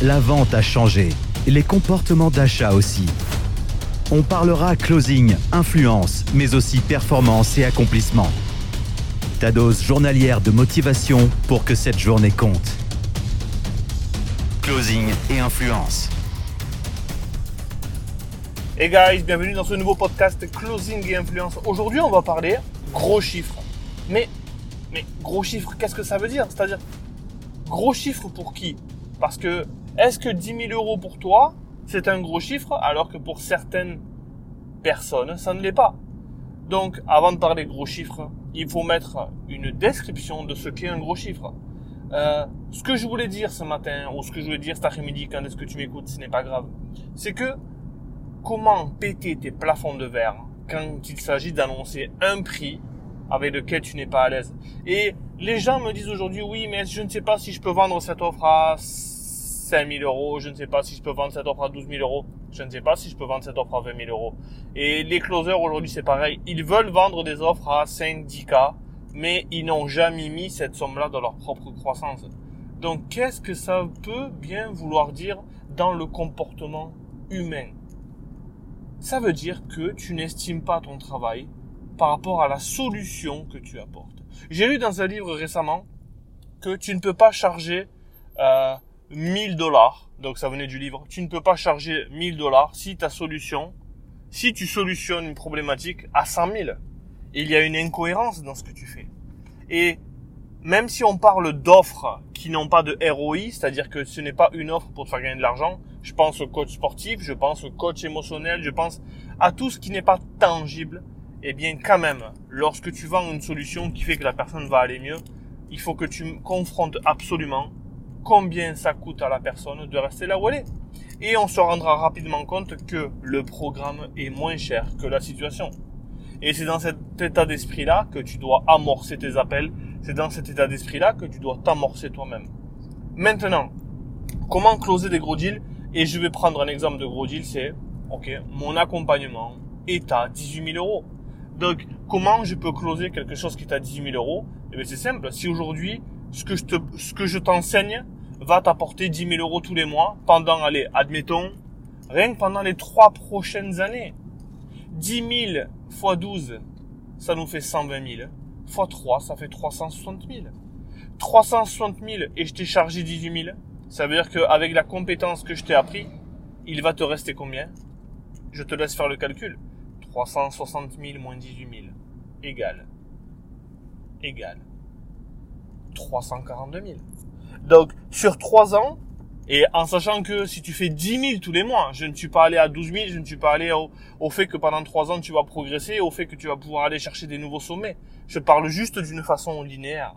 [0.00, 1.08] La vente a changé,
[1.48, 3.04] les comportements d'achat aussi.
[4.12, 8.28] On parlera closing, influence, mais aussi performance et accomplissement.
[9.40, 12.76] Ta dose journalière de motivation pour que cette journée compte.
[14.62, 16.08] Closing et influence.
[18.78, 21.54] Hey guys, bienvenue dans ce nouveau podcast Closing et Influence.
[21.66, 22.58] Aujourd'hui, on va parler
[22.92, 23.56] gros chiffres.
[24.08, 24.28] Mais,
[24.92, 26.46] mais gros chiffres, qu'est-ce que ça veut dire?
[26.48, 26.78] C'est-à-dire,
[27.66, 28.76] gros chiffres pour qui?
[29.18, 29.66] Parce que,
[29.98, 31.54] est-ce que 10 000 euros pour toi,
[31.86, 34.00] c'est un gros chiffre, alors que pour certaines
[34.82, 35.96] personnes, ça ne l'est pas?
[36.68, 40.98] Donc, avant de parler gros chiffres, il faut mettre une description de ce qu'est un
[40.98, 41.52] gros chiffre.
[42.12, 44.84] Euh, ce que je voulais dire ce matin, ou ce que je voulais dire cet
[44.84, 46.66] après-midi, quand est-ce que tu m'écoutes, ce n'est pas grave,
[47.16, 47.54] c'est que
[48.44, 50.36] comment péter tes plafonds de verre
[50.70, 52.80] quand il s'agit d'annoncer un prix
[53.30, 54.54] avec lequel tu n'es pas à l'aise?
[54.86, 57.72] Et les gens me disent aujourd'hui, oui, mais je ne sais pas si je peux
[57.72, 58.76] vendre cette offre à
[59.68, 62.00] 5000 euros, je ne sais pas si je peux vendre cette offre à 12 000
[62.00, 64.34] euros, je ne sais pas si je peux vendre cette offre à 20 000 euros.
[64.74, 66.40] Et les closers aujourd'hui, c'est pareil.
[66.46, 68.74] Ils veulent vendre des offres à 5, 10K,
[69.12, 72.24] mais ils n'ont jamais mis cette somme-là dans leur propre croissance.
[72.80, 75.42] Donc, qu'est-ce que ça peut bien vouloir dire
[75.76, 76.94] dans le comportement
[77.30, 77.66] humain?
[79.00, 81.46] Ça veut dire que tu n'estimes pas ton travail
[81.98, 84.22] par rapport à la solution que tu apportes.
[84.48, 85.84] J'ai lu dans un livre récemment
[86.62, 87.86] que tu ne peux pas charger
[88.38, 88.74] euh,
[89.10, 92.96] 1000 dollars, donc ça venait du livre, tu ne peux pas charger 1000 dollars si
[92.96, 93.72] ta solution,
[94.30, 96.70] si tu solutionnes une problématique à 100 000.
[97.34, 99.06] Il y a une incohérence dans ce que tu fais.
[99.70, 99.98] Et
[100.62, 104.50] même si on parle d'offres qui n'ont pas de ROI, c'est-à-dire que ce n'est pas
[104.52, 107.64] une offre pour te faire gagner de l'argent, je pense au coach sportif, je pense
[107.64, 109.00] au coach émotionnel, je pense
[109.40, 111.02] à tout ce qui n'est pas tangible,
[111.42, 114.78] eh bien quand même, lorsque tu vends une solution qui fait que la personne va
[114.78, 115.16] aller mieux,
[115.70, 117.70] il faut que tu confrontes absolument
[118.24, 120.64] combien ça coûte à la personne de rester là où elle est.
[121.20, 125.70] Et on se rendra rapidement compte que le programme est moins cher que la situation.
[126.42, 129.72] Et c'est dans cet état d'esprit-là que tu dois amorcer tes appels.
[130.02, 132.48] C'est dans cet état d'esprit-là que tu dois t'amorcer toi-même.
[133.16, 133.70] Maintenant,
[134.48, 135.60] comment closer des gros deals?
[135.94, 137.74] Et je vais prendre un exemple de gros deal, c'est,
[138.10, 139.56] ok, mon accompagnement
[139.88, 141.04] est à 18 000 euros.
[141.58, 144.44] Donc, comment je peux closer quelque chose qui est à 18 000 euros?
[144.72, 145.32] Eh bien, c'est simple.
[145.32, 146.00] Si aujourd'hui,
[146.32, 148.04] ce que je te, t'enseigne
[148.40, 151.50] va t'apporter 10 000 euros tous les mois pendant, allez, admettons,
[152.10, 154.14] rien que pendant les trois prochaines années.
[154.92, 156.60] 10 000 fois 12,
[157.18, 158.30] ça nous fait 120 000.
[158.66, 160.46] Fois 3, ça fait 360 000.
[161.18, 163.56] 360 000 et je t'ai chargé 18 000.
[163.88, 166.06] Ça veut dire qu'avec la compétence que je t'ai appris,
[166.66, 167.70] il va te rester combien?
[168.52, 169.58] Je te laisse faire le calcul.
[170.10, 171.86] 360 000 moins 18 000
[172.42, 172.86] égale
[174.22, 174.58] égale
[175.94, 176.98] 342 000.
[177.64, 178.98] Donc sur 3 ans,
[179.48, 182.28] et en sachant que si tu fais 10 000 tous les mois, je ne suis
[182.28, 183.90] pas allé à 12 000, je ne suis pas allé au,
[184.20, 186.84] au, fait que pendant 3 ans tu vas progresser, au fait que tu vas pouvoir
[186.84, 187.96] aller chercher des nouveaux sommets.
[188.26, 190.14] Je parle juste d'une façon linéaire.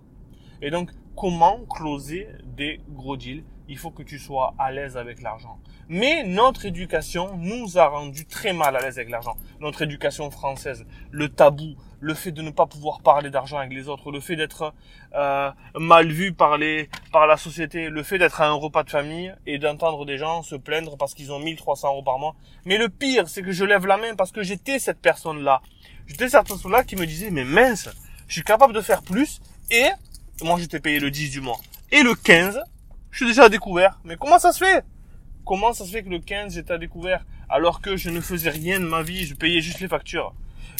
[0.61, 2.27] Et donc, comment closer
[2.57, 5.57] des gros deals Il faut que tu sois à l'aise avec l'argent.
[5.87, 9.37] Mais notre éducation nous a rendu très mal à l'aise avec l'argent.
[9.61, 13.87] Notre éducation française, le tabou, le fait de ne pas pouvoir parler d'argent avec les
[13.87, 14.73] autres, le fait d'être
[15.15, 15.49] euh,
[15.79, 19.33] mal vu par les par la société, le fait d'être à un repas de famille
[19.45, 22.35] et d'entendre des gens se plaindre parce qu'ils ont 1300 euros par mois.
[22.65, 25.61] Mais le pire, c'est que je lève la main parce que j'étais cette personne-là.
[26.07, 27.88] J'étais cette personne-là qui me disait, mais mince,
[28.27, 29.39] je suis capable de faire plus
[29.69, 29.88] et
[30.43, 31.61] moi j'étais payé le 10 du mois.
[31.93, 32.59] Et le 15,
[33.11, 33.99] je suis déjà à découvert.
[34.03, 34.83] Mais comment ça se fait?
[35.45, 38.49] Comment ça se fait que le 15 j'étais à découvert alors que je ne faisais
[38.49, 40.33] rien de ma vie, je payais juste les factures?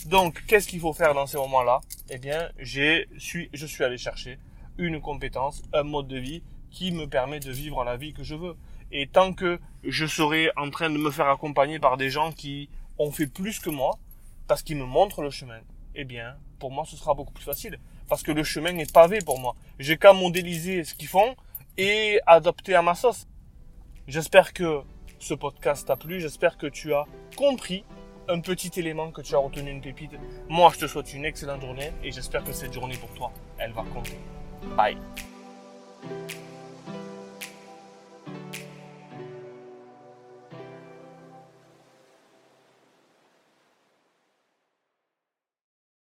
[0.06, 1.82] Donc, qu'est-ce qu'il faut faire dans ces moments-là?
[2.10, 4.40] Eh bien, j'ai, je suis allé chercher
[4.78, 6.42] une compétence, un mode de vie
[6.72, 8.56] qui me permet de vivre la vie que je veux.
[8.92, 12.70] Et tant que je serai en train de me faire accompagner par des gens qui
[12.98, 14.00] ont fait plus que moi,
[14.48, 15.60] parce qu'ils me montrent le chemin,
[15.96, 17.78] eh bien, pour moi, ce sera beaucoup plus facile.
[18.10, 19.56] Parce que le chemin est pavé pour moi.
[19.80, 21.36] J'ai qu'à modéliser ce qu'ils font
[21.78, 23.28] et adopter à ma sauce.
[24.08, 24.82] J'espère que
[25.20, 26.20] ce podcast t'a plu.
[26.20, 27.84] J'espère que tu as compris
[28.28, 30.12] un petit élément que tu as retenu une pépite.
[30.50, 33.72] Moi, je te souhaite une excellente journée et j'espère que cette journée pour toi, elle
[33.72, 34.18] va compter.
[34.76, 34.98] Bye.